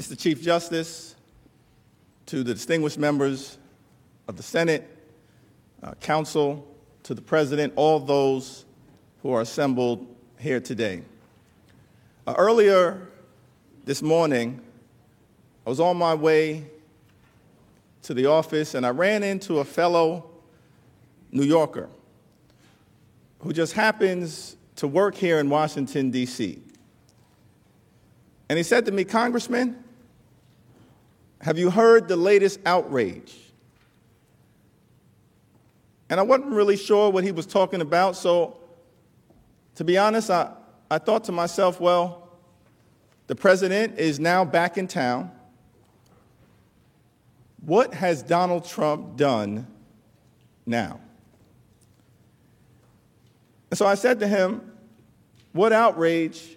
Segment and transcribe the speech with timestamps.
[0.00, 0.18] Mr.
[0.18, 1.14] Chief Justice,
[2.24, 3.58] to the distinguished members
[4.28, 4.88] of the Senate,
[5.82, 6.66] uh, Counsel,
[7.02, 8.64] to the President, all those
[9.20, 10.06] who are assembled
[10.38, 11.02] here today.
[12.26, 13.08] Uh, earlier
[13.84, 14.62] this morning,
[15.66, 16.64] I was on my way
[18.04, 20.30] to the office and I ran into a fellow
[21.30, 21.90] New Yorker
[23.40, 26.58] who just happens to work here in Washington, D.C.
[28.48, 29.84] And he said to me, Congressman,
[31.40, 33.34] have you heard the latest outrage?
[36.08, 38.58] And I wasn't really sure what he was talking about, so
[39.76, 40.52] to be honest, I,
[40.90, 42.28] I thought to myself, well,
[43.28, 45.30] the president is now back in town.
[47.64, 49.66] What has Donald Trump done
[50.66, 51.00] now?
[53.70, 54.72] And so I said to him,
[55.52, 56.56] What outrage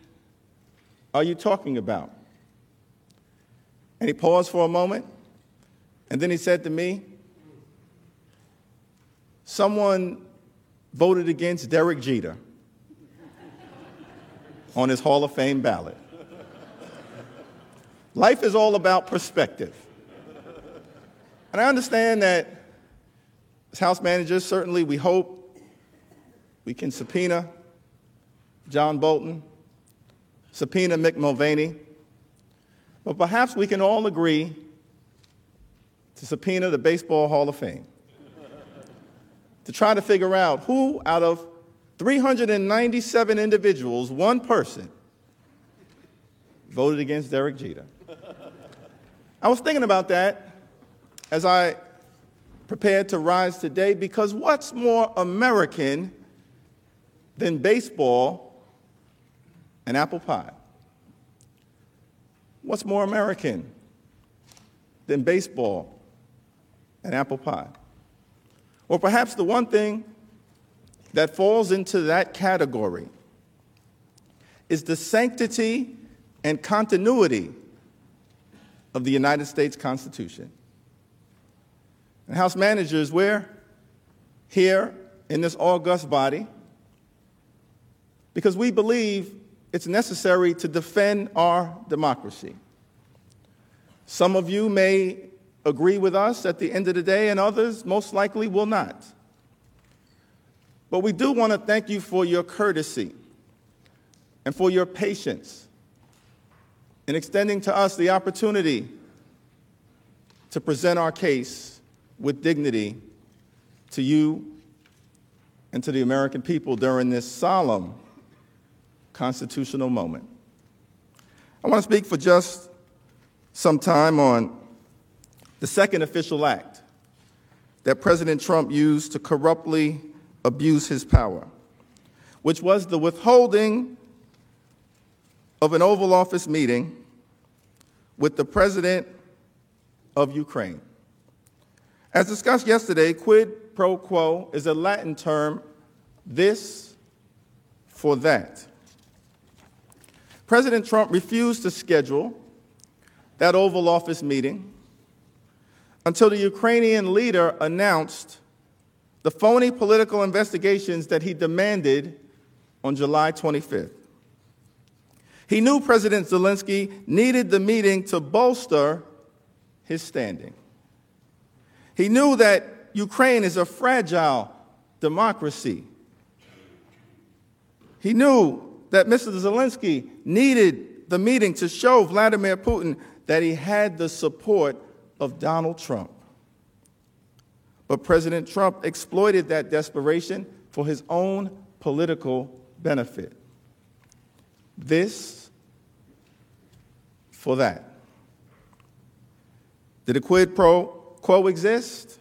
[1.13, 2.11] are you talking about?
[4.03, 5.05] And he paused for a moment,
[6.11, 7.05] and then he said to me,
[9.45, 10.25] Someone
[10.93, 12.35] voted against Derek Jeter
[14.75, 15.95] on his Hall of Fame ballot.
[18.13, 19.73] Life is all about perspective.
[21.53, 22.61] And I understand that
[23.71, 25.57] as House managers, certainly we hope
[26.65, 27.47] we can subpoena
[28.67, 29.41] John Bolton,
[30.51, 31.77] subpoena Mick Mulvaney,
[33.03, 34.55] but perhaps we can all agree
[36.15, 37.85] to subpoena the Baseball Hall of Fame
[39.65, 41.45] to try to figure out who out of
[41.97, 44.89] 397 individuals, one person,
[46.69, 47.85] voted against Derek Jeter.
[49.41, 50.49] I was thinking about that
[51.31, 51.75] as I
[52.67, 56.11] prepared to rise today because what's more American
[57.37, 58.55] than baseball
[59.85, 60.51] and apple pie?
[62.63, 63.69] What's more American
[65.05, 65.99] than baseball
[67.03, 67.67] and apple pie?
[68.87, 70.03] Or perhaps the one thing
[71.13, 73.07] that falls into that category
[74.69, 75.95] is the sanctity
[76.43, 77.53] and continuity
[78.93, 80.51] of the United States Constitution.
[82.27, 83.47] And House managers, we're
[84.47, 84.95] here
[85.29, 86.47] in this august body
[88.33, 89.33] because we believe
[89.73, 92.55] it's necessary to defend our democracy.
[94.05, 95.17] Some of you may
[95.65, 99.03] agree with us at the end of the day, and others most likely will not.
[100.91, 103.15] But we do want to thank you for your courtesy
[104.45, 105.67] and for your patience
[107.07, 108.87] in extending to us the opportunity
[110.51, 111.81] to present our case
[112.19, 112.95] with dignity
[113.89, 114.45] to you
[115.71, 117.95] and to the American people during this solemn
[119.13, 120.27] constitutional moment.
[121.63, 122.69] I want to speak for just
[123.53, 124.59] some time on
[125.59, 126.81] the second official act
[127.83, 130.01] that President Trump used to corruptly
[130.43, 131.47] abuse his power,
[132.41, 133.95] which was the withholding
[135.61, 136.95] of an Oval Office meeting
[138.17, 139.07] with the President
[140.15, 140.81] of Ukraine.
[142.13, 145.61] As discussed yesterday, quid pro quo is a Latin term,
[146.25, 146.95] this
[147.87, 148.65] for that.
[150.53, 152.31] President Trump refused to schedule
[153.39, 154.71] that Oval Office meeting
[156.05, 158.37] until the Ukrainian leader announced
[159.23, 162.19] the phony political investigations that he demanded
[162.83, 163.89] on July 25th.
[165.47, 169.01] He knew President Zelensky needed the meeting to bolster
[169.85, 170.53] his standing.
[171.95, 174.55] He knew that Ukraine is a fragile
[174.99, 175.83] democracy.
[177.99, 179.31] He knew that Mr.
[179.31, 182.95] Zelensky needed the meeting to show Vladimir Putin
[183.25, 184.79] that he had the support
[185.19, 186.11] of Donald Trump.
[187.87, 191.49] But President Trump exploited that desperation for his own
[191.79, 193.33] political benefit.
[194.77, 195.49] This
[197.31, 197.95] for that.
[200.05, 200.85] Did a quid pro
[201.19, 202.19] quo exist?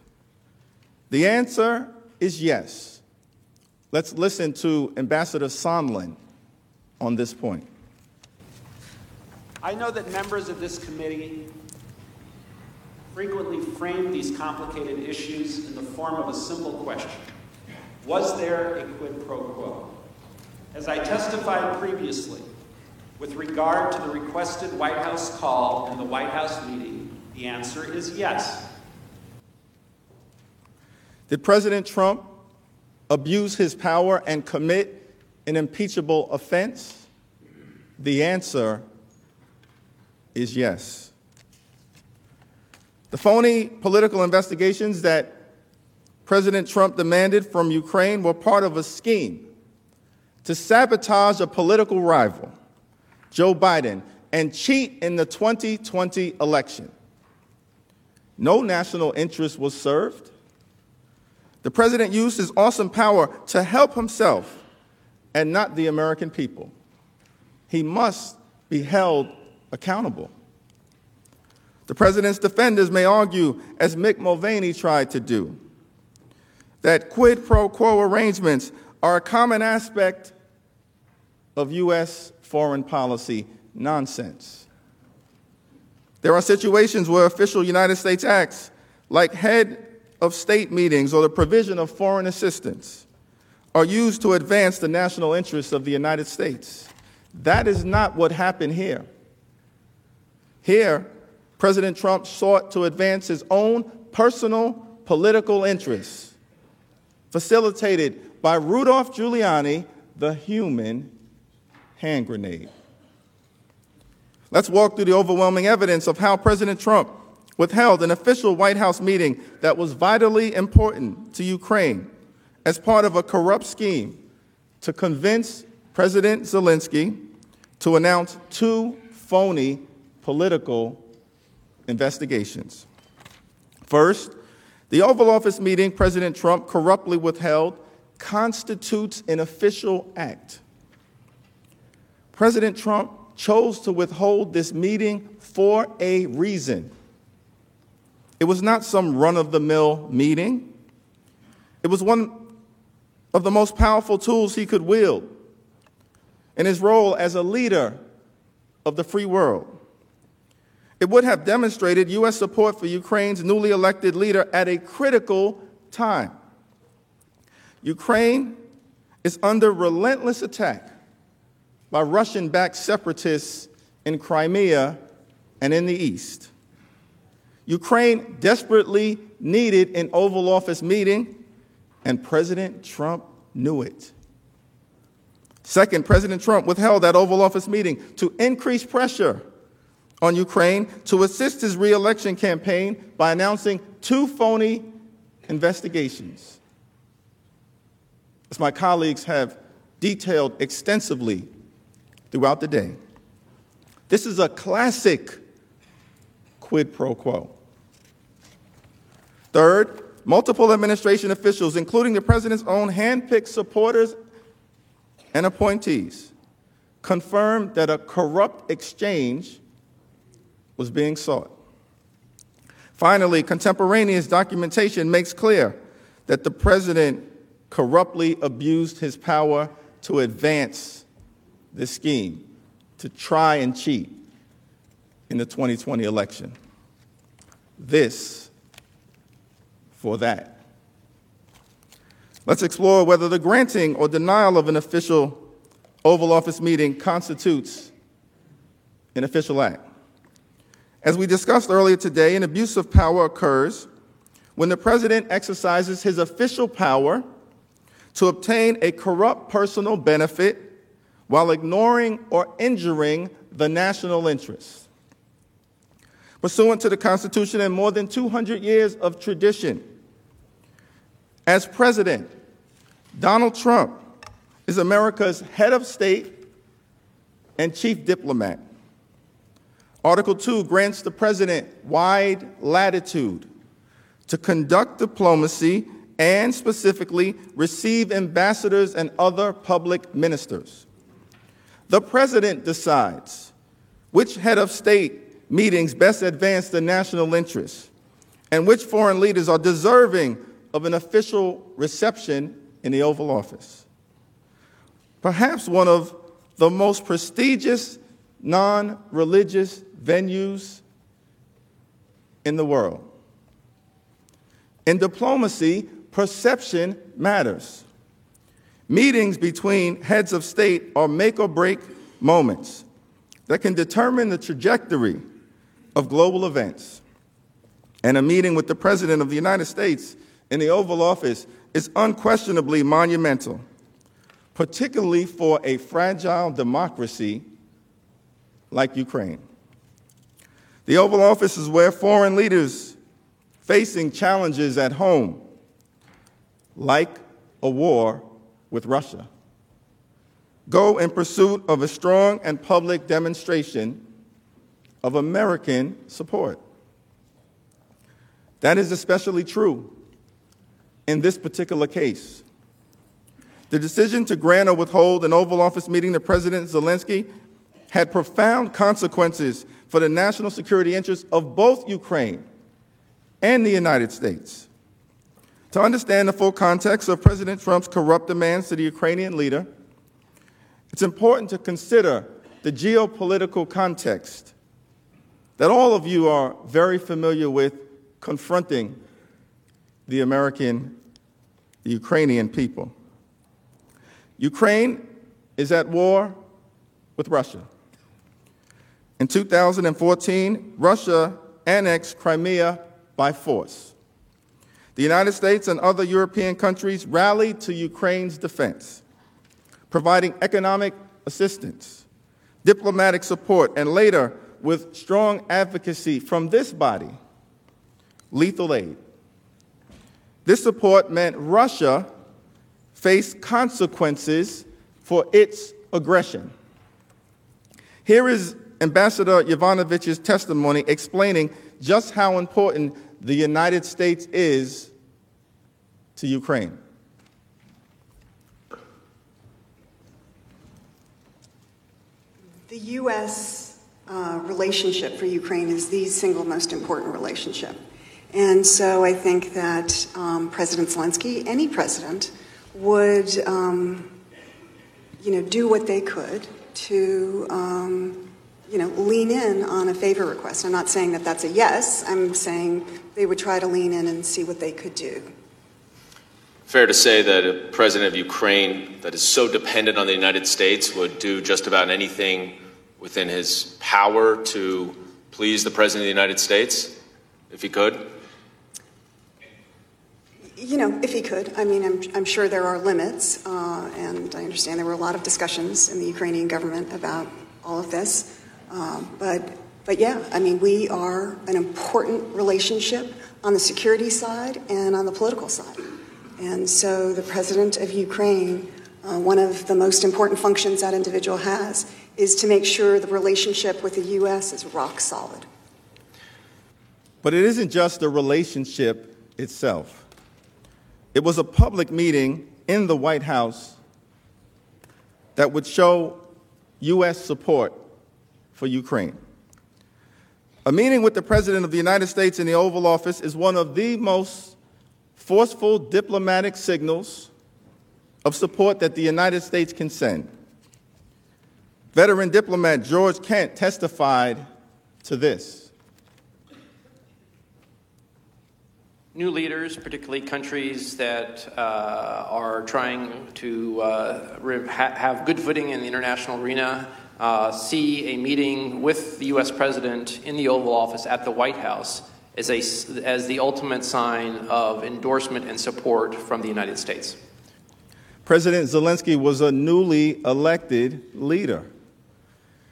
[1.11, 2.99] The answer is yes.
[3.91, 6.15] Let's listen to Ambassador Sondland
[6.99, 7.67] on this point.
[9.61, 11.47] I know that members of this committee
[13.13, 17.11] frequently frame these complicated issues in the form of a simple question
[18.05, 19.89] Was there a quid pro quo?
[20.75, 22.41] As I testified previously,
[23.19, 27.93] with regard to the requested White House call and the White House meeting, the answer
[27.93, 28.67] is yes.
[31.29, 32.23] Did President Trump
[33.09, 35.02] abuse his power and commit
[35.45, 37.07] an impeachable offense?
[37.99, 38.81] The answer
[40.35, 41.11] is yes.
[43.11, 45.33] The phony political investigations that
[46.25, 49.47] President Trump demanded from Ukraine were part of a scheme
[50.45, 52.51] to sabotage a political rival,
[53.29, 54.01] Joe Biden,
[54.31, 56.91] and cheat in the 2020 election.
[58.37, 60.31] No national interest was served.
[61.61, 64.62] The president used his awesome power to help himself
[65.33, 66.71] and not the American people.
[67.67, 68.37] He must
[68.69, 69.29] be held
[69.71, 70.29] accountable.
[71.87, 75.57] The president's defenders may argue, as Mick Mulvaney tried to do,
[76.81, 78.71] that quid pro quo arrangements
[79.01, 80.33] are a common aspect
[81.55, 82.31] of U.S.
[82.41, 84.67] foreign policy nonsense.
[86.21, 88.71] There are situations where official United States acts,
[89.09, 89.85] like head
[90.21, 93.05] of state meetings or the provision of foreign assistance,
[93.75, 96.87] are used to advance the national interests of the United States.
[97.33, 99.05] That is not what happened here.
[100.61, 101.07] Here,
[101.57, 104.73] President Trump sought to advance his own personal
[105.05, 106.33] political interests,
[107.31, 109.85] facilitated by Rudolph Giuliani,
[110.15, 111.11] the human
[111.97, 112.69] hand grenade.
[114.51, 117.09] Let's walk through the overwhelming evidence of how President Trump
[117.57, 122.09] withheld an official White House meeting that was vitally important to Ukraine
[122.65, 124.17] as part of a corrupt scheme
[124.81, 127.17] to convince President Zelensky
[127.79, 129.79] to announce two phony
[130.21, 131.03] political
[131.87, 132.85] investigations.
[133.85, 134.35] First,
[134.89, 137.77] the Oval Office meeting President Trump corruptly withheld
[138.17, 140.59] constitutes an official act.
[142.31, 146.91] President Trump chose to withhold this meeting for a reason.
[148.39, 150.73] It was not some run of the mill meeting,
[151.81, 152.42] it was one
[153.33, 155.27] of the most powerful tools he could wield
[156.55, 157.97] in his role as a leader
[158.85, 159.67] of the free world.
[160.99, 162.37] It would have demonstrated U.S.
[162.37, 166.31] support for Ukraine's newly elected leader at a critical time.
[167.81, 168.55] Ukraine
[169.23, 170.91] is under relentless attack
[171.91, 173.67] by Russian backed separatists
[174.05, 174.97] in Crimea
[175.61, 176.49] and in the East.
[177.65, 181.42] Ukraine desperately needed an Oval Office meeting,
[182.05, 184.11] and President Trump knew it.
[185.63, 189.41] Second, President Trump withheld that Oval Office meeting to increase pressure
[190.21, 194.83] on Ukraine to assist his reelection campaign by announcing two phony
[195.49, 196.59] investigations.
[198.51, 199.57] As my colleagues have
[199.99, 201.47] detailed extensively
[202.31, 202.95] throughout the day,
[204.09, 205.39] this is a classic
[206.59, 207.49] quid pro quo.
[209.51, 214.15] Third, multiple administration officials, including the president's own handpicked supporters
[215.33, 216.31] and appointees,
[217.01, 219.59] confirmed that a corrupt exchange
[220.77, 221.51] was being sought.
[222.93, 225.75] Finally, contemporaneous documentation makes clear
[226.27, 227.23] that the president
[227.69, 229.69] corruptly abused his power
[230.01, 231.05] to advance
[231.73, 232.47] this scheme,
[232.99, 234.09] to try and cheat
[235.29, 236.53] in the 2020 election.
[237.79, 238.51] This
[240.03, 240.57] for that.
[242.45, 245.41] Let's explore whether the granting or denial of an official
[246.03, 247.89] Oval Office meeting constitutes
[249.15, 249.87] an official act.
[251.03, 253.87] As we discussed earlier today, an abuse of power occurs
[254.55, 257.23] when the president exercises his official power
[258.15, 260.85] to obtain a corrupt personal benefit
[261.27, 264.89] while ignoring or injuring the national interest.
[266.41, 269.81] Pursuant to the Constitution and more than 200 years of tradition,
[271.45, 272.29] as president,
[273.19, 273.99] Donald Trump
[274.67, 276.33] is America's head of state
[277.57, 278.59] and chief diplomat.
[280.03, 283.49] Article 2 grants the president wide latitude
[284.27, 285.85] to conduct diplomacy
[286.19, 290.85] and specifically receive ambassadors and other public ministers.
[291.89, 293.53] The president decides
[294.11, 297.89] which head of state meetings best advance the national interest
[298.51, 300.37] and which foreign leaders are deserving
[300.73, 303.85] of an official reception in the Oval Office.
[305.21, 306.15] Perhaps one of
[306.57, 307.97] the most prestigious
[308.41, 310.81] non religious venues
[312.45, 313.09] in the world.
[314.85, 317.85] In diplomacy, perception matters.
[318.89, 321.79] Meetings between heads of state are make or break
[322.19, 322.83] moments
[323.47, 325.21] that can determine the trajectory
[325.95, 327.01] of global events.
[328.03, 330.17] And a meeting with the President of the United States
[330.53, 333.59] in the Oval Office is unquestionably monumental,
[334.53, 337.41] particularly for a fragile democracy
[338.69, 339.39] like Ukraine.
[340.85, 342.95] The Oval Office is where foreign leaders
[343.61, 345.41] facing challenges at home,
[346.75, 347.17] like
[347.63, 348.21] a war
[348.69, 349.27] with Russia.
[350.69, 354.05] Go in pursuit of a strong and public demonstration
[355.01, 356.59] of American support.
[358.59, 359.92] That is especially true
[361.07, 362.43] in this particular case.
[363.69, 367.27] The decision to grant or withhold an Oval Office meeting to President Zelensky
[367.89, 372.43] had profound consequences for the national security interests of both Ukraine
[373.41, 374.67] and the United States.
[375.71, 379.65] To understand the full context of President Trump's corrupt demands to the Ukrainian leader,
[380.91, 382.27] it's important to consider
[382.61, 384.53] the geopolitical context
[385.57, 387.73] that all of you are very familiar with
[388.21, 388.99] confronting
[390.07, 390.95] the American,
[391.83, 392.91] the Ukrainian people.
[394.37, 395.07] Ukraine
[395.57, 396.33] is at war
[397.15, 397.61] with Russia.
[399.19, 402.79] In 2014, Russia annexed Crimea
[403.15, 403.93] by force.
[404.95, 409.01] The United States and other European countries rallied to Ukraine's defense,
[409.89, 410.93] providing economic
[411.25, 412.05] assistance,
[412.65, 417.09] diplomatic support, and later, with strong advocacy from this body,
[418.31, 418.97] lethal aid.
[420.45, 422.05] This support meant Russia
[422.93, 424.65] faced consequences
[425.01, 426.51] for its aggression.
[428.03, 431.49] Here is Ambassador Yovanovitch's testimony explaining
[431.81, 434.91] just how important the United States is
[436.17, 436.77] to Ukraine.
[442.67, 443.79] The U.S.
[444.07, 447.75] Uh, relationship for Ukraine is the single most important relationship.
[448.33, 452.31] And so I think that um, President Zelensky, any president,
[452.73, 454.09] would um,
[455.21, 458.29] you know, do what they could to um,
[458.71, 460.65] you know, lean in on a favor request.
[460.65, 462.03] I'm not saying that that's a yes.
[462.07, 465.21] I'm saying they would try to lean in and see what they could do.
[466.65, 470.47] Fair to say that a president of Ukraine that is so dependent on the United
[470.47, 472.57] States would do just about anything
[472.99, 474.95] within his power to
[475.29, 476.99] please the president of the United States,
[477.51, 478.09] if he could?
[480.55, 481.53] You know, if he could.
[481.57, 484.97] I mean, I'm, I'm sure there are limits, uh, and I understand there were a
[484.97, 487.27] lot of discussions in the Ukrainian government about
[487.63, 488.41] all of this.
[488.69, 489.41] Um, but,
[489.85, 495.05] but yeah, I mean, we are an important relationship on the security side and on
[495.05, 495.77] the political side.
[496.39, 498.71] And so the president of Ukraine,
[499.03, 503.07] uh, one of the most important functions that individual has is to make sure the
[503.07, 504.53] relationship with the U.S.
[504.53, 505.45] is rock solid.
[507.21, 510.02] But it isn't just the relationship itself.
[511.13, 513.75] It was a public meeting in the White House
[515.35, 516.19] that would show
[516.79, 517.23] U.S.
[517.23, 517.73] support
[518.53, 519.17] for Ukraine.
[520.65, 523.57] A meeting with the President of the United States in the Oval Office is one
[523.57, 524.55] of the most
[525.15, 527.29] forceful diplomatic signals
[528.25, 530.29] of support that the United States can send.
[531.93, 534.45] Veteran diplomat George Kent testified
[535.03, 535.62] to this.
[539.15, 545.81] New leaders, particularly countries that uh, are trying to uh, ha- have good footing in
[545.81, 546.87] the international arena,
[547.19, 549.51] uh, see a meeting with the U.S.
[549.51, 552.01] President in the Oval Office at the White House
[552.39, 552.57] as, a,
[553.05, 557.15] as the ultimate sign of endorsement and support from the United States.
[558.25, 561.67] President Zelensky was a newly elected leader.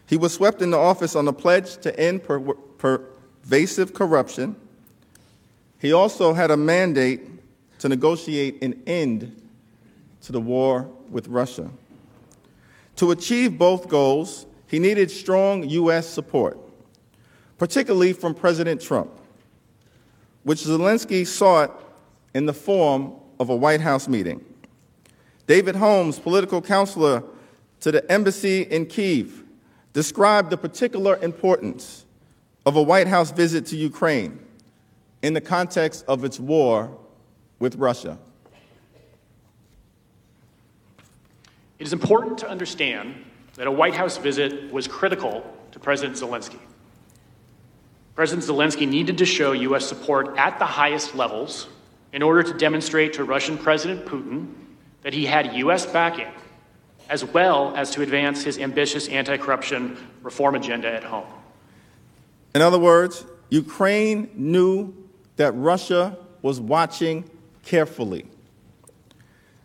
[0.08, 4.56] He was swept into office on the pledge to end per- pervasive corruption.
[5.82, 7.22] He also had a mandate
[7.80, 9.42] to negotiate an end
[10.22, 11.72] to the war with Russia.
[12.98, 16.08] To achieve both goals, he needed strong U.S.
[16.08, 16.60] support,
[17.58, 19.10] particularly from President Trump,
[20.44, 21.84] which Zelensky sought
[22.36, 24.46] in the form of a White House meeting.
[25.48, 27.24] David Holmes, political counselor
[27.80, 29.44] to the embassy in Kiev,
[29.94, 32.06] described the particular importance
[32.68, 34.40] of a White House visit to Ukraine
[35.22, 36.98] in the context of its war
[37.60, 38.18] with Russia.
[41.80, 43.16] It is important to understand
[43.56, 46.60] that a White House visit was critical to President Zelensky.
[48.16, 49.88] President Zelensky needed to show U.S.
[49.88, 51.68] support at the highest levels
[52.14, 54.54] in order to demonstrate to Russian President Putin
[55.02, 55.86] that he had U.S.
[55.86, 56.28] backing,
[57.10, 61.26] as well as to advance his ambitious anti corruption reform agenda at home.
[62.54, 64.94] In other words, Ukraine knew
[65.42, 67.28] that Russia was watching
[67.64, 68.28] carefully.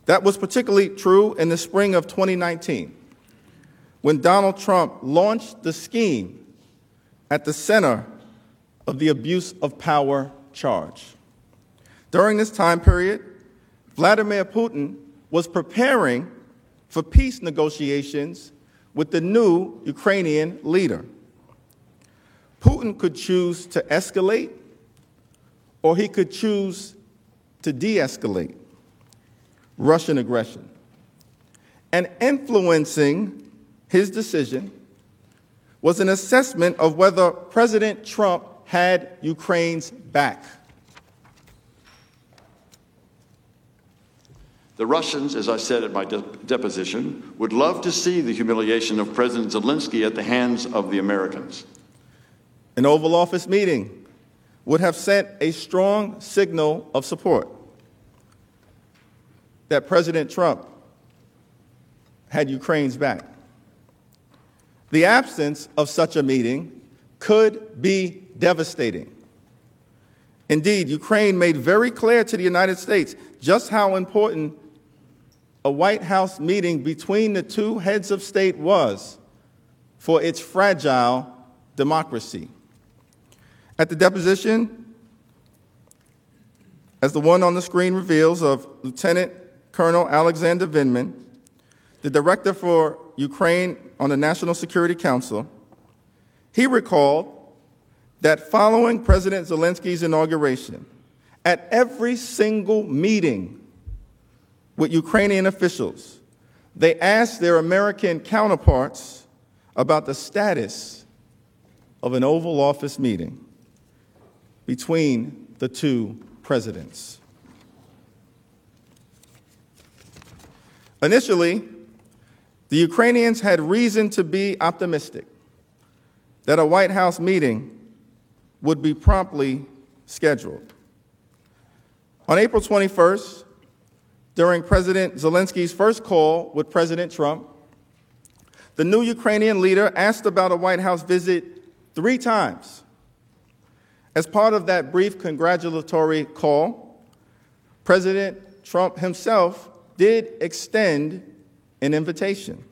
[0.06, 2.96] That was particularly true in the spring of 2019
[4.00, 6.46] when Donald Trump launched the scheme
[7.30, 8.06] at the center
[8.86, 11.04] of the abuse of power charge.
[12.10, 13.22] During this time period,
[13.96, 14.96] Vladimir Putin
[15.30, 16.30] was preparing
[16.88, 18.52] for peace negotiations
[18.94, 21.04] with the new Ukrainian leader.
[22.62, 24.52] Putin could choose to escalate
[25.82, 26.94] or he could choose
[27.62, 28.56] to de escalate
[29.78, 30.68] Russian aggression.
[31.92, 33.50] And influencing
[33.88, 34.70] his decision
[35.80, 40.44] was an assessment of whether President Trump had Ukraine's back.
[44.76, 49.00] The Russians, as I said at my de- deposition, would love to see the humiliation
[49.00, 51.64] of President Zelensky at the hands of the Americans.
[52.76, 54.05] An Oval Office meeting
[54.66, 57.48] would have sent a strong signal of support
[59.68, 60.66] that President Trump
[62.28, 63.24] had Ukraine's back.
[64.90, 66.80] The absence of such a meeting
[67.20, 69.12] could be devastating.
[70.48, 74.56] Indeed, Ukraine made very clear to the United States just how important
[75.64, 79.18] a White House meeting between the two heads of state was
[79.98, 81.32] for its fragile
[81.74, 82.48] democracy.
[83.78, 84.94] At the deposition,
[87.02, 89.32] as the one on the screen reveals, of Lieutenant
[89.72, 91.12] Colonel Alexander Vindman,
[92.00, 95.46] the director for Ukraine on the National Security Council,
[96.52, 97.32] he recalled
[98.22, 100.86] that following President Zelensky's inauguration,
[101.44, 103.60] at every single meeting
[104.76, 106.18] with Ukrainian officials.
[106.74, 109.26] They asked their American counterparts
[109.76, 111.04] about the status
[112.02, 113.45] of an Oval Office meeting
[114.66, 117.18] between the two presidents.
[121.02, 121.62] Initially,
[122.68, 125.26] the Ukrainians had reason to be optimistic
[126.44, 127.78] that a White House meeting
[128.60, 129.64] would be promptly
[130.06, 130.72] scheduled.
[132.28, 133.44] On April 21st,
[134.34, 137.48] during President Zelensky's first call with President Trump,
[138.74, 141.44] the new Ukrainian leader asked about a White House visit
[141.94, 142.82] three times.
[144.16, 146.98] As part of that brief congratulatory call,
[147.84, 151.22] President Trump himself did extend
[151.82, 152.64] an invitation.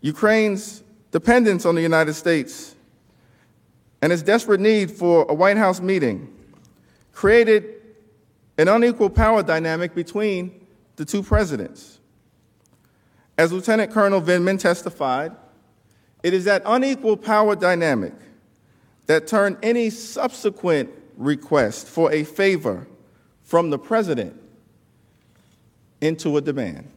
[0.00, 2.76] Ukraine's dependence on the United States
[4.00, 6.32] and its desperate need for a White House meeting
[7.12, 7.64] created
[8.58, 10.52] an unequal power dynamic between
[10.94, 11.98] the two presidents.
[13.36, 15.32] As Lieutenant Colonel Vindman testified,
[16.22, 18.14] it is that unequal power dynamic
[19.08, 22.86] that turned any subsequent request for a favor
[23.42, 24.40] from the president
[26.00, 26.88] into a demand.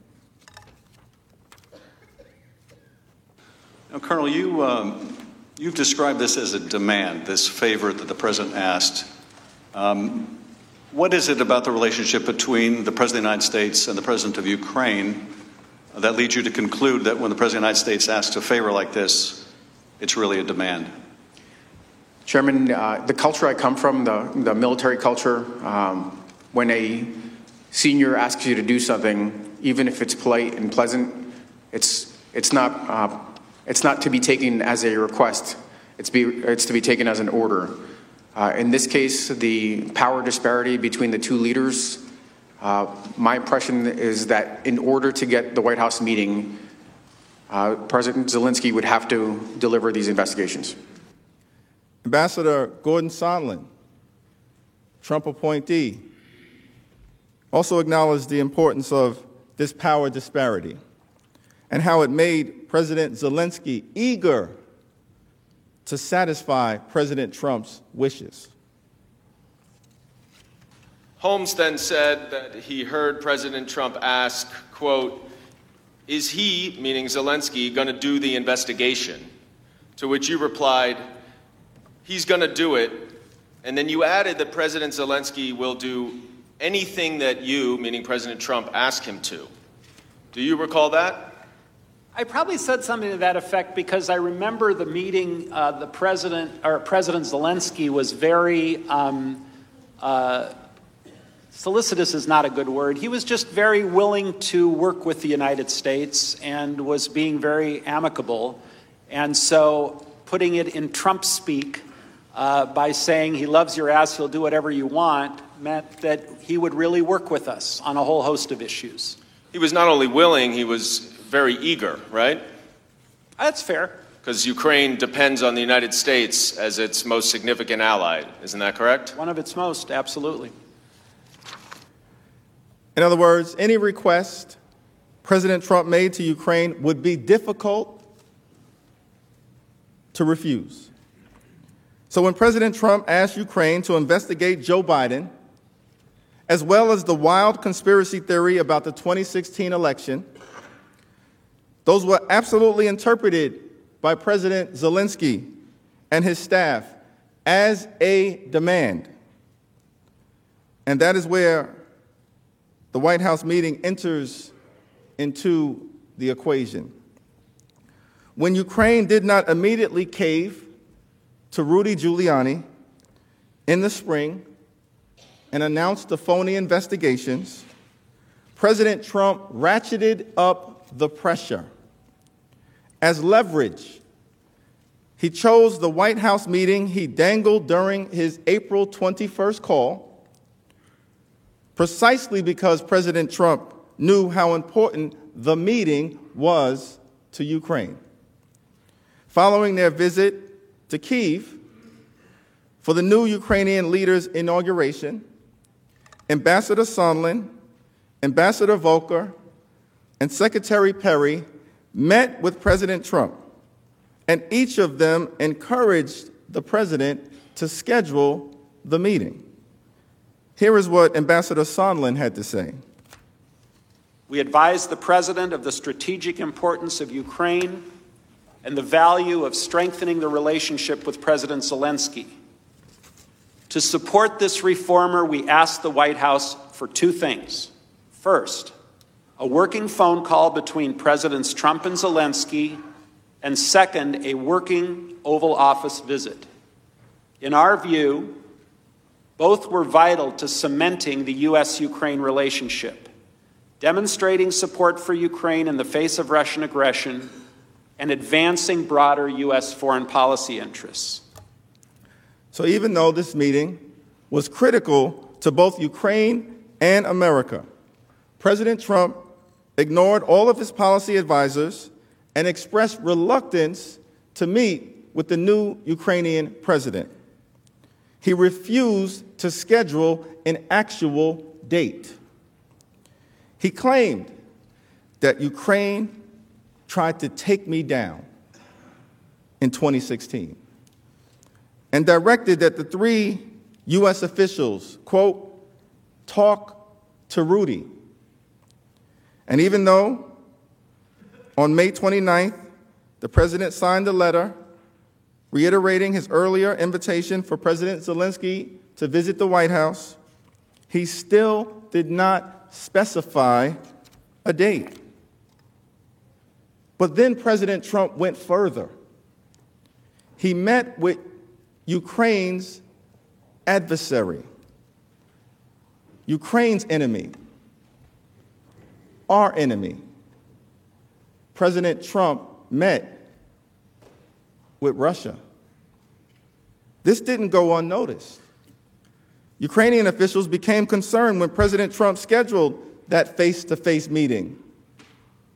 [3.92, 5.18] Now, Colonel, you, um,
[5.58, 9.06] you've described this as a demand, this favor that the president asked.
[9.74, 10.38] Um,
[10.92, 14.02] what is it about the relationship between the President of the United States and the
[14.02, 15.28] President of Ukraine
[15.96, 18.42] that leads you to conclude that when the President of the United States asks a
[18.42, 19.50] favor like this,
[20.02, 20.92] it's really a demand?
[22.26, 27.08] Chairman, uh, the culture I come from, the, the military culture, um, when a
[27.72, 31.34] senior asks you to do something, even if it's polite and pleasant,
[31.72, 33.20] it's, it's, not, uh,
[33.66, 35.58] it's not to be taken as a request,
[35.98, 37.70] it's, be, it's to be taken as an order.
[38.36, 42.04] Uh, in this case, the power disparity between the two leaders,
[42.62, 46.58] uh, my impression is that in order to get the White House meeting,
[47.50, 50.76] uh, President Zelensky would have to deliver these investigations.
[52.06, 53.66] Ambassador Gordon Sondland,
[55.02, 56.00] Trump appointee,
[57.52, 59.24] also acknowledged the importance of
[59.58, 60.78] this power disparity
[61.70, 64.52] and how it made President Zelensky eager
[65.86, 68.50] to satisfy President Trump's wishes.
[71.18, 75.30] Holmes then said that he heard President Trump ask, quote,
[76.08, 79.30] is he, meaning Zelensky, going to do the investigation?
[79.98, 80.98] To which you replied,
[82.04, 82.92] he's going to do it.
[83.64, 86.20] And then you added that President Zelensky will do
[86.60, 89.48] anything that you, meaning President Trump, ask him to.
[90.32, 91.48] Do you recall that?
[92.16, 95.52] I probably said something to that effect because I remember the meeting.
[95.52, 99.46] Uh, the president, or President Zelensky, was very um,
[100.02, 100.54] uh,
[101.52, 102.14] solicitous.
[102.14, 102.98] Is not a good word.
[102.98, 107.86] He was just very willing to work with the United States and was being very
[107.86, 108.62] amicable.
[109.10, 111.82] And so, putting it in Trump speak
[112.36, 116.58] uh, by saying he loves your ass, he'll do whatever you want, meant that he
[116.58, 119.18] would really work with us on a whole host of issues.
[119.52, 122.42] He was not only willing; he was very eager, right?
[123.38, 123.98] That's fair.
[124.22, 128.24] Because Ukraine depends on the United States as its most significant ally.
[128.44, 129.18] Isn't that correct?
[129.18, 130.52] One of its most, absolutely.
[132.96, 134.58] In other words, any request
[135.24, 138.04] President Trump made to Ukraine would be difficult
[140.14, 140.91] to refuse.
[142.12, 145.30] So when President Trump asked Ukraine to investigate Joe Biden,
[146.50, 150.26] as well as the wild conspiracy theory about the 2016 election,
[151.86, 153.62] those were absolutely interpreted
[154.02, 155.54] by President Zelensky
[156.12, 156.86] and his staff
[157.46, 159.08] as a demand.
[160.86, 161.74] And that is where
[162.92, 164.52] the White House meeting enters
[165.18, 166.92] into the equation.
[168.36, 170.68] When Ukraine did not immediately cave
[171.52, 172.64] to Rudy Giuliani
[173.68, 174.46] in the spring
[175.52, 177.66] and announced the phony investigations,
[178.56, 181.66] President Trump ratcheted up the pressure.
[183.02, 184.02] As leverage,
[185.18, 190.26] he chose the White House meeting he dangled during his April 21st call,
[191.76, 197.00] precisely because President Trump knew how important the meeting was
[197.34, 197.98] to Ukraine.
[199.28, 200.51] Following their visit
[200.92, 201.58] to Kiev
[202.82, 205.24] for the new Ukrainian leader's inauguration,
[206.30, 207.50] Ambassador Sondland,
[208.22, 209.34] Ambassador Volker,
[210.20, 211.44] and Secretary Perry
[211.94, 213.34] met with President Trump,
[214.28, 219.44] and each of them encouraged the president to schedule the meeting.
[220.56, 222.74] Here is what Ambassador Sondland had to say.
[224.28, 227.84] We advised the president of the strategic importance of Ukraine
[228.64, 232.28] and the value of strengthening the relationship with President Zelensky.
[233.70, 237.72] To support this reformer, we asked the White House for two things.
[238.12, 238.74] First,
[239.40, 242.80] a working phone call between Presidents Trump and Zelensky,
[243.42, 246.46] and second, a working Oval Office visit.
[247.40, 248.44] In our view,
[249.38, 251.82] both were vital to cementing the U.S.
[251.82, 253.10] Ukraine relationship,
[253.80, 257.28] demonstrating support for Ukraine in the face of Russian aggression,
[258.02, 259.72] and advancing broader U.S.
[259.72, 261.22] foreign policy interests.
[262.50, 263.80] So, even though this meeting
[264.32, 267.64] was critical to both Ukraine and America,
[268.40, 269.16] President Trump
[269.78, 271.92] ignored all of his policy advisors
[272.36, 274.00] and expressed reluctance
[274.34, 277.10] to meet with the new Ukrainian president.
[278.20, 282.12] He refused to schedule an actual date.
[283.60, 284.32] He claimed
[285.20, 286.21] that Ukraine
[286.92, 288.26] tried to take me down
[289.62, 290.58] in 2016
[291.94, 293.40] and directed that the three
[293.86, 294.24] U.S.
[294.24, 295.58] officials, quote,
[296.28, 296.94] talk
[297.30, 297.86] to Rudy
[299.48, 300.34] and even though
[301.58, 302.60] on May 29th,
[303.22, 304.54] the president signed a letter
[305.52, 310.18] reiterating his earlier invitation for President Zelensky to visit the White House,
[310.90, 313.74] he still did not specify
[314.44, 315.01] a date.
[317.02, 318.88] But then President Trump went further.
[320.38, 321.18] He met with
[321.88, 322.80] Ukraine's
[323.66, 324.44] adversary,
[326.28, 327.32] Ukraine's enemy,
[329.28, 329.98] our enemy.
[331.56, 333.20] President Trump met
[334.80, 335.36] with Russia.
[337.02, 338.40] This didn't go unnoticed.
[339.58, 344.56] Ukrainian officials became concerned when President Trump scheduled that face to face meeting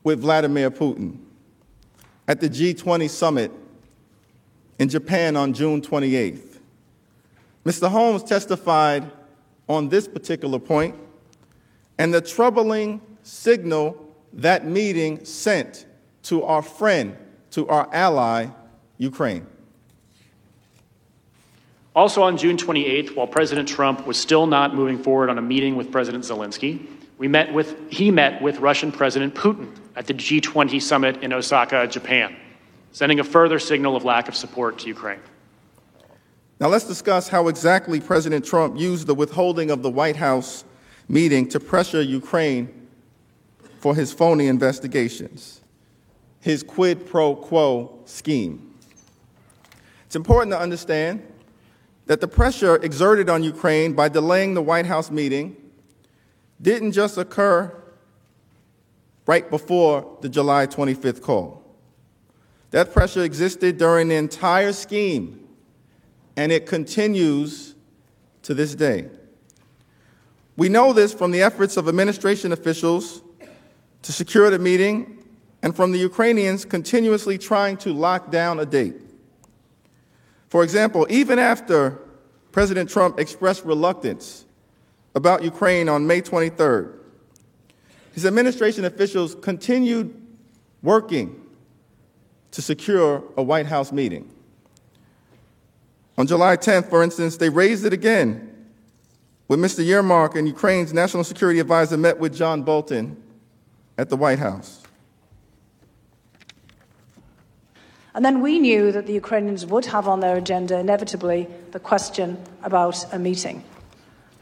[0.03, 1.19] with Vladimir Putin
[2.27, 3.51] at the G20 summit
[4.79, 6.59] in Japan on June 28th.
[7.65, 7.89] Mr.
[7.89, 9.11] Holmes testified
[9.67, 10.95] on this particular point
[11.97, 13.97] and the troubling signal
[14.33, 15.85] that meeting sent
[16.23, 17.15] to our friend,
[17.51, 18.47] to our ally,
[18.97, 19.45] Ukraine.
[21.95, 25.77] Also on June 28th, while President Trump was still not moving forward on a meeting
[25.77, 26.85] with President Zelensky,
[27.17, 31.88] we met with, he met with Russian President Putin at the G20 summit in Osaka,
[31.88, 32.36] Japan,
[32.91, 35.21] sending a further signal of lack of support to Ukraine.
[36.60, 40.63] Now let's discuss how exactly President Trump used the withholding of the White House
[41.08, 42.88] meeting to pressure Ukraine
[43.80, 45.62] for his phony investigations,
[46.39, 48.73] his quid pro quo scheme.
[50.06, 51.25] It's important to understand
[52.06, 55.58] that the pressure exerted on Ukraine by delaying the White House meeting
[56.61, 57.75] didn't just occur
[59.25, 61.63] right before the July 25th call.
[62.71, 65.47] That pressure existed during the entire scheme,
[66.35, 67.75] and it continues
[68.43, 69.09] to this day.
[70.57, 73.21] We know this from the efforts of administration officials
[74.03, 75.23] to secure the meeting
[75.61, 78.95] and from the Ukrainians continuously trying to lock down a date.
[80.47, 81.99] For example, even after
[82.51, 84.44] President Trump expressed reluctance
[85.15, 86.93] about Ukraine on May 23rd,
[88.13, 90.13] his administration officials continued
[90.84, 91.41] working
[92.51, 94.32] to secure a White House meeting.
[96.17, 98.51] On July 10th, for instance, they raised it again
[99.47, 99.86] when Mr.
[99.86, 103.21] Yermak and Ukraine's national security advisor met with John Bolton
[103.97, 104.82] at the White House.
[108.13, 112.38] And then we knew that the Ukrainians would have on their agenda, inevitably, the question
[112.63, 113.62] about a meeting.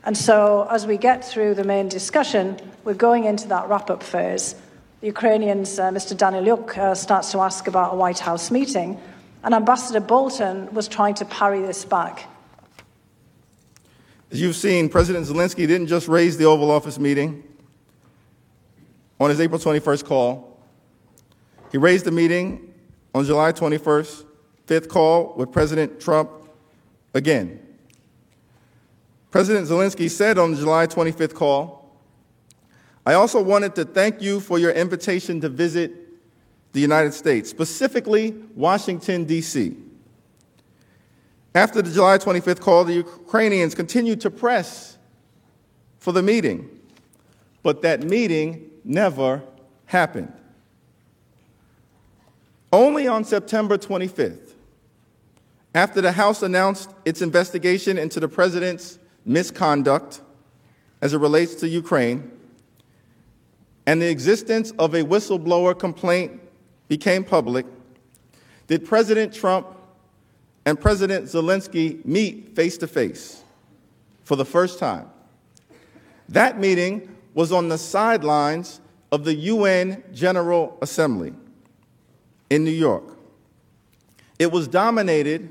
[0.06, 4.04] And so, as we get through the main discussion, we're going into that wrap up
[4.04, 4.56] phase.
[5.00, 6.16] The Ukrainians, uh, Mr.
[6.16, 9.00] Danylyuk, uh, starts to ask about a White House meeting,
[9.44, 12.28] and Ambassador Bolton was trying to parry this back.
[14.32, 17.44] As you've seen, President Zelensky didn't just raise the Oval Office meeting
[19.24, 20.60] on his April 21st call,
[21.72, 22.74] he raised the meeting
[23.16, 24.26] on July 21st,
[24.66, 26.30] fifth call with President Trump
[27.14, 27.60] again.
[29.34, 31.92] President Zelensky said on the July 25th call,
[33.04, 35.92] I also wanted to thank you for your invitation to visit
[36.72, 39.76] the United States, specifically Washington, D.C.
[41.56, 45.00] After the July 25th call, the Ukrainians continued to press
[45.98, 46.70] for the meeting,
[47.64, 49.42] but that meeting never
[49.88, 50.32] happened.
[52.72, 54.54] Only on September 25th,
[55.74, 60.22] after the House announced its investigation into the president's misconduct
[61.02, 62.32] as it relates to Ukraine,
[63.86, 66.40] and the existence of a whistleblower complaint
[66.88, 67.66] became public,
[68.68, 69.68] did President Trump
[70.66, 73.44] and President Zelensky meet face to face
[74.24, 75.10] for the first time.
[76.30, 78.80] That meeting was on the sidelines
[79.12, 81.34] of the UN General Assembly
[82.50, 83.18] in New York.
[84.40, 85.50] It was dominated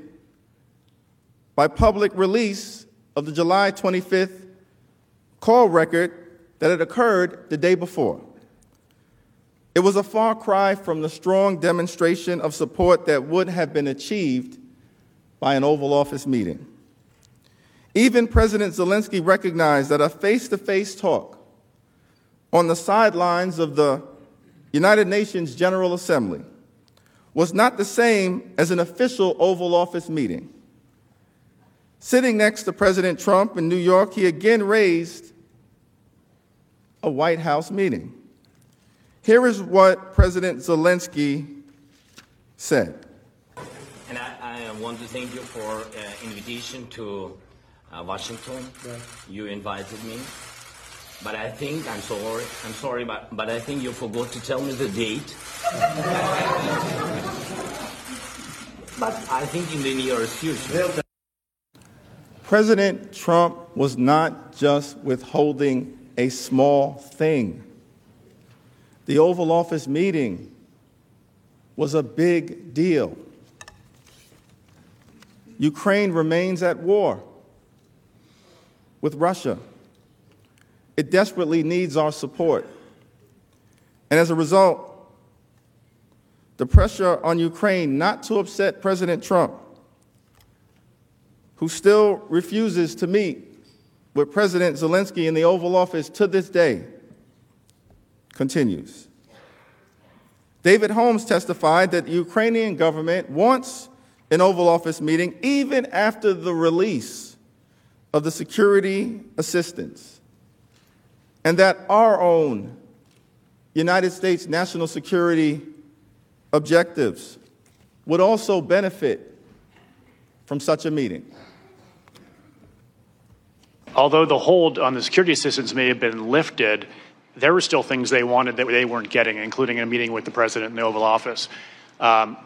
[1.55, 2.82] by public release
[3.15, 4.47] of the July 25th
[5.39, 6.11] call record
[6.59, 8.21] that had occurred the day before.
[9.75, 13.87] It was a far cry from the strong demonstration of support that would have been
[13.87, 14.59] achieved
[15.39, 16.65] by an Oval Office meeting.
[17.95, 21.37] Even President Zelensky recognized that a face to face talk
[22.51, 24.01] on the sidelines of the
[24.71, 26.41] United Nations General Assembly
[27.33, 30.52] was not the same as an official Oval Office meeting.
[32.03, 35.31] Sitting next to President Trump in New York, he again raised
[37.01, 38.13] a White House meeting.
[39.21, 41.63] Here is what President Zelensky
[42.57, 43.05] said.
[44.09, 47.37] And I, I want to thank you for uh, invitation to
[47.93, 48.67] uh, Washington.
[49.29, 50.19] You invited me.
[51.23, 54.61] But I think, I'm sorry, I'm sorry, but, but I think you forgot to tell
[54.61, 55.37] me the date.
[58.99, 61.02] but I think in the near future.
[62.53, 67.63] President Trump was not just withholding a small thing.
[69.07, 70.53] The Oval Office meeting
[71.75, 73.17] was a big deal.
[75.57, 77.23] Ukraine remains at war
[79.01, 79.57] with Russia.
[80.95, 82.67] It desperately needs our support.
[84.11, 85.11] And as a result,
[86.57, 89.53] the pressure on Ukraine not to upset President Trump,
[91.55, 93.53] who still refuses to meet
[94.13, 96.83] with President Zelensky in the Oval Office to this day,
[98.33, 99.07] continues.
[100.61, 103.89] David Holmes testified that the Ukrainian government wants
[104.31, 107.35] an Oval Office meeting even after the release
[108.13, 110.21] of the security assistance
[111.43, 112.77] and that our own
[113.73, 115.61] United States national security
[116.53, 117.37] objectives
[118.05, 119.35] would also benefit
[120.45, 121.25] from such a meeting.
[123.95, 126.87] Although the hold on the security assistance may have been lifted,
[127.35, 130.31] there were still things they wanted that they weren't getting, including a meeting with the
[130.31, 131.49] president in the Oval Office.
[131.99, 132.37] Um,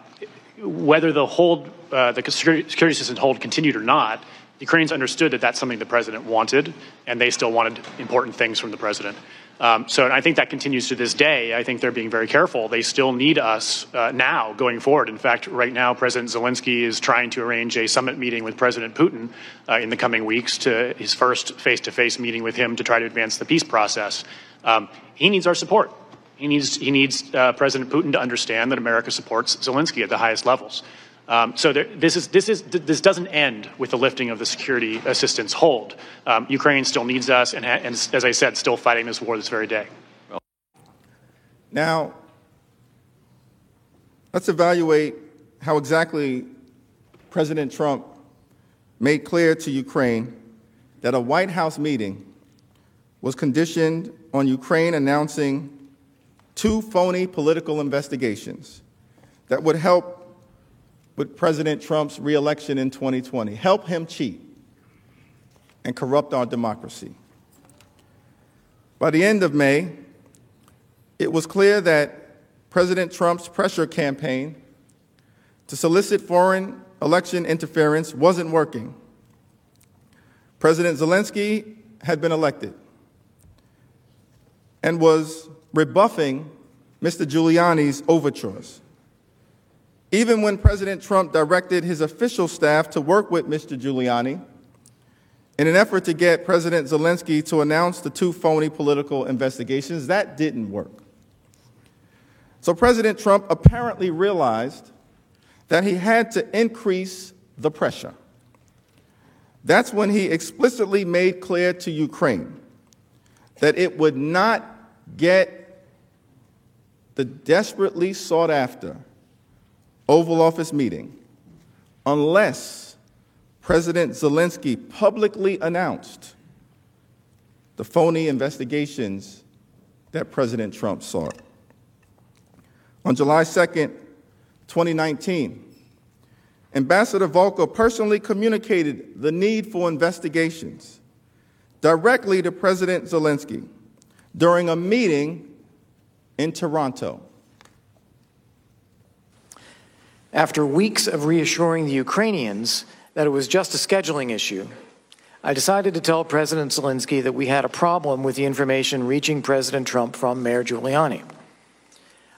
[0.62, 4.24] whether the hold, uh, the security, security assistance hold continued or not,
[4.60, 6.74] Ukrainians understood that that's something the president wanted,
[7.06, 9.18] and they still wanted important things from the president.
[9.60, 11.56] Um, so I think that continues to this day.
[11.56, 12.68] I think they're being very careful.
[12.68, 15.10] They still need us uh, now going forward.
[15.10, 18.94] In fact, right now, President Zelensky is trying to arrange a summit meeting with President
[18.94, 19.30] Putin
[19.68, 22.84] uh, in the coming weeks to his first face to face meeting with him to
[22.84, 24.24] try to advance the peace process.
[24.64, 25.92] Um, he needs our support.
[26.36, 30.20] He needs, he needs uh, President Putin to understand that America supports Zelensky at the
[30.20, 30.84] highest levels.
[31.28, 34.46] Um, so there, this, is, this, is, this doesn't end with the lifting of the
[34.46, 35.96] security assistance hold.
[36.26, 39.50] Um, Ukraine still needs us, and, and as I said, still fighting this war this
[39.50, 39.88] very day.
[41.72, 42.14] Now,
[44.38, 45.16] Let's evaluate
[45.64, 46.46] how exactly
[47.32, 48.06] President Trump
[49.00, 50.32] made clear to Ukraine
[51.02, 52.24] that a White House meeting
[53.22, 55.90] was conditioned on Ukraine announcing
[56.54, 58.84] two phony political investigations
[59.48, 60.17] that would help
[61.18, 64.42] with President Trump's reelection in 2020, help him cheat
[65.84, 67.14] and corrupt our democracy.
[69.00, 69.92] By the end of May,
[71.20, 74.62] it was clear that President Trump's pressure campaign
[75.68, 78.94] to solicit foreign election interference wasn't working.
[80.60, 82.74] President Zelensky had been elected
[84.84, 86.50] and was rebuffing
[87.02, 87.26] Mr.
[87.26, 88.82] Giuliani's overtures.
[90.12, 93.78] Even when President Trump directed his official staff to work with Mr.
[93.80, 94.42] Giuliani
[95.60, 100.38] in an effort to get President Zelensky to announce the two phony political investigations, that
[100.38, 101.04] didn't work.
[102.62, 104.92] So President Trump apparently realized
[105.68, 108.14] that he had to increase the pressure.
[109.66, 112.62] That's when he explicitly made clear to Ukraine
[113.60, 114.66] that it would not
[115.18, 115.84] get
[117.16, 118.96] the desperately sought after
[120.10, 121.18] Oval Office meeting
[122.06, 122.96] unless
[123.62, 126.36] President Zelensky publicly announced
[127.76, 129.44] the phony investigations
[130.12, 131.38] that President Trump sought.
[133.04, 133.90] On July 2nd,
[134.68, 135.64] 2019,
[136.76, 141.00] Ambassador Volker personally communicated the need for investigations
[141.82, 143.68] directly to President Zelensky
[144.36, 145.54] during a meeting
[146.38, 147.22] in Toronto.
[150.34, 154.68] After weeks of reassuring the Ukrainians that it was just a scheduling issue,
[155.44, 159.42] I decided to tell President Zelensky that we had a problem with the information reaching
[159.42, 161.24] President Trump from Mayor Giuliani.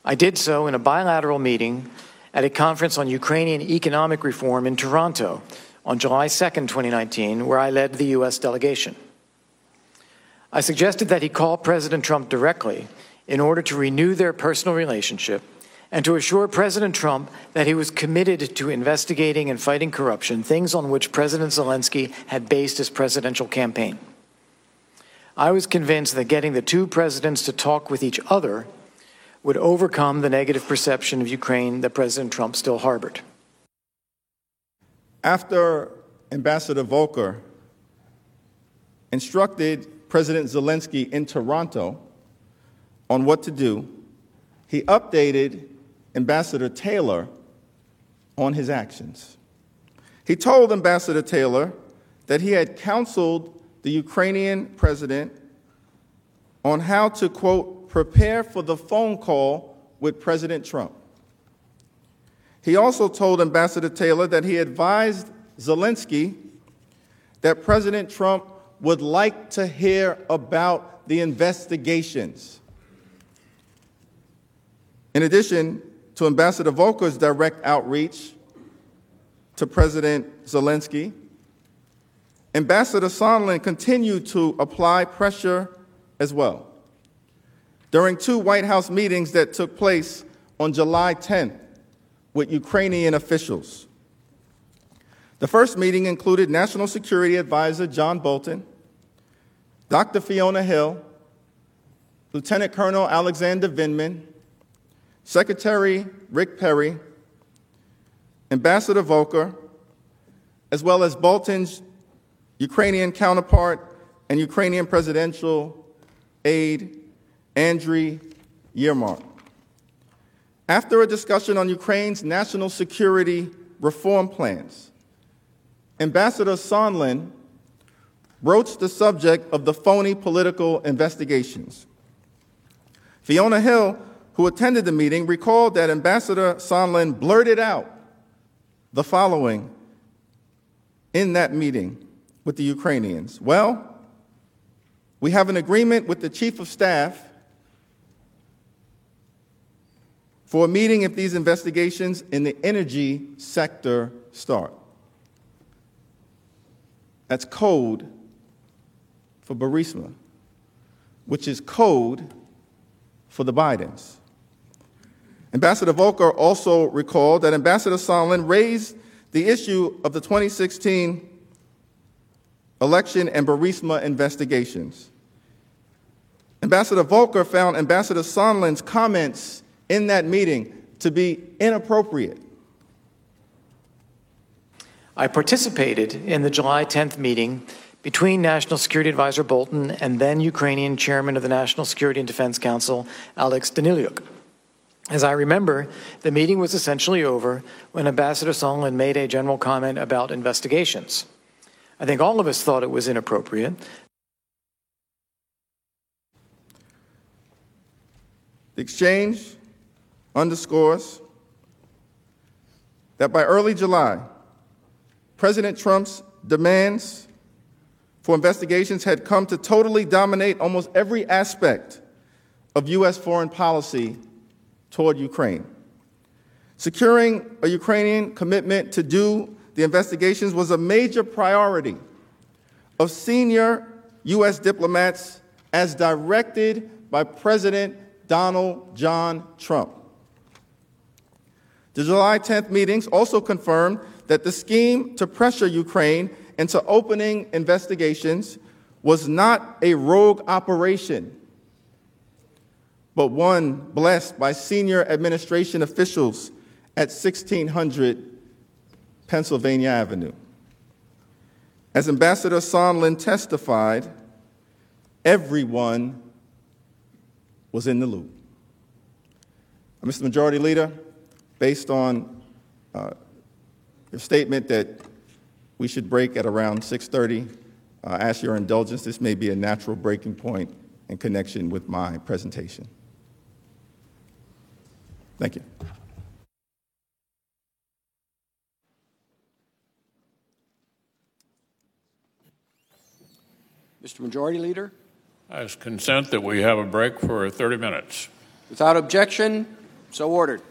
[0.05, 1.89] I did so in a bilateral meeting
[2.33, 5.41] at a conference on Ukrainian economic reform in Toronto
[5.83, 8.37] on July 2, 2019, where I led the U.S.
[8.37, 8.95] delegation.
[10.53, 12.87] I suggested that he call President Trump directly
[13.27, 15.41] in order to renew their personal relationship
[15.91, 20.75] and to assure President Trump that he was committed to investigating and fighting corruption, things
[20.75, 23.97] on which President Zelensky had based his presidential campaign.
[25.35, 28.67] I was convinced that getting the two presidents to talk with each other
[29.41, 33.21] would overcome the negative perception of Ukraine that President Trump still harbored.
[35.23, 35.89] After
[36.31, 37.41] Ambassador Volker
[39.11, 41.99] instructed President Zelensky in Toronto
[43.09, 43.87] on what to do,
[44.67, 45.67] he updated
[46.19, 47.29] Ambassador Taylor
[48.37, 49.37] on his actions.
[50.25, 51.71] He told Ambassador Taylor
[52.27, 55.31] that he had counseled the Ukrainian president
[56.65, 60.91] on how to, quote, prepare for the phone call with President Trump.
[62.61, 66.35] He also told Ambassador Taylor that he advised Zelensky
[67.39, 68.43] that President Trump
[68.81, 72.59] would like to hear about the investigations.
[75.13, 75.81] In addition
[76.19, 78.33] to Ambassador Volker's direct outreach
[79.55, 81.13] to President Zelensky,
[82.53, 85.73] Ambassador Sondland continued to apply pressure
[86.19, 86.67] as well.
[87.91, 90.25] During two White House meetings that took place
[90.59, 91.57] on July 10th
[92.33, 93.87] with Ukrainian officials.
[95.39, 98.65] The first meeting included National Security Advisor John Bolton,
[99.87, 100.19] Dr.
[100.19, 101.01] Fiona Hill,
[102.33, 104.23] Lieutenant Colonel Alexander Vindman,
[105.29, 106.97] Secretary Rick Perry,
[108.49, 109.53] Ambassador Volker,
[110.71, 111.83] as well as Bolton's
[112.57, 113.95] Ukrainian counterpart
[114.27, 115.85] and Ukrainian presidential
[116.43, 116.97] aide,
[117.55, 118.19] Andriy
[118.75, 119.21] Yermak.
[120.67, 124.89] After a discussion on Ukraine's national security reform plans,
[125.99, 127.29] Ambassador Sondland
[128.41, 131.85] broached the subject of the phony political investigations.
[133.21, 133.95] Fiona Hill,
[134.39, 137.91] who attended the meeting, recalled that Ambassador Sondland blurted out
[138.93, 139.69] the following
[141.13, 142.07] in that meeting
[142.45, 143.41] with the Ukrainians.
[143.41, 143.97] Well,
[145.19, 147.21] we have an agreement with the Chief of Staff
[150.45, 154.71] for a meeting if these investigations in the energy sector start.
[157.27, 158.09] That's code
[159.41, 160.13] for Burisma,
[161.25, 162.33] which is code
[163.27, 164.18] for the Bidens.
[165.53, 168.95] Ambassador Volker also recalled that Ambassador Sondland raised
[169.31, 171.27] the issue of the 2016
[172.81, 175.09] election and Burisma investigations.
[176.61, 182.37] Ambassador Volker found Ambassador Sondland's comments in that meeting to be inappropriate.
[185.15, 187.65] I participated in the July 10th meeting
[188.03, 192.57] between National Security Advisor Bolton and then Ukrainian Chairman of the National Security and Defense
[192.57, 194.23] Council, Alex Danylyuk.
[195.09, 195.87] As I remember,
[196.21, 201.25] the meeting was essentially over when Ambassador Sondland made a general comment about investigations.
[201.99, 203.73] I think all of us thought it was inappropriate.
[208.75, 209.55] The exchange
[210.35, 211.19] underscores
[213.17, 214.19] that by early July,
[215.37, 217.27] President Trump's demands
[218.21, 221.99] for investigations had come to totally dominate almost every aspect
[222.75, 223.17] of U.S.
[223.17, 224.15] foreign policy
[224.91, 225.65] toward Ukraine.
[226.77, 231.97] Securing a Ukrainian commitment to do the investigations was a major priority
[232.99, 233.87] of senior
[234.23, 234.59] U.S.
[234.59, 239.91] diplomats as directed by President Donald John Trump.
[241.93, 248.57] The July 10th meetings also confirmed that the scheme to pressure Ukraine into opening investigations
[249.01, 251.38] was not a rogue operation
[253.19, 256.51] but one blessed by senior administration officials
[256.95, 258.39] at 1600
[259.27, 260.31] Pennsylvania Avenue.
[261.93, 264.09] As Ambassador Sondland testified,
[265.25, 266.23] everyone
[267.73, 268.31] was in the loop.
[270.01, 270.21] Mr.
[270.21, 270.89] Majority Leader,
[271.59, 272.41] based on
[272.95, 273.09] uh,
[274.13, 275.01] your statement that
[275.77, 277.49] we should break at around 6:30,
[278.01, 279.03] uh, ask your indulgence.
[279.03, 280.73] This may be a natural breaking point
[281.09, 282.87] in connection with my presentation.
[285.39, 285.63] Thank you.
[294.03, 294.19] Mr.
[294.21, 294.91] Majority Leader,
[295.49, 298.29] I ask consent that we have a break for 30 minutes.
[298.69, 299.65] without objection,
[300.11, 300.61] so ordered.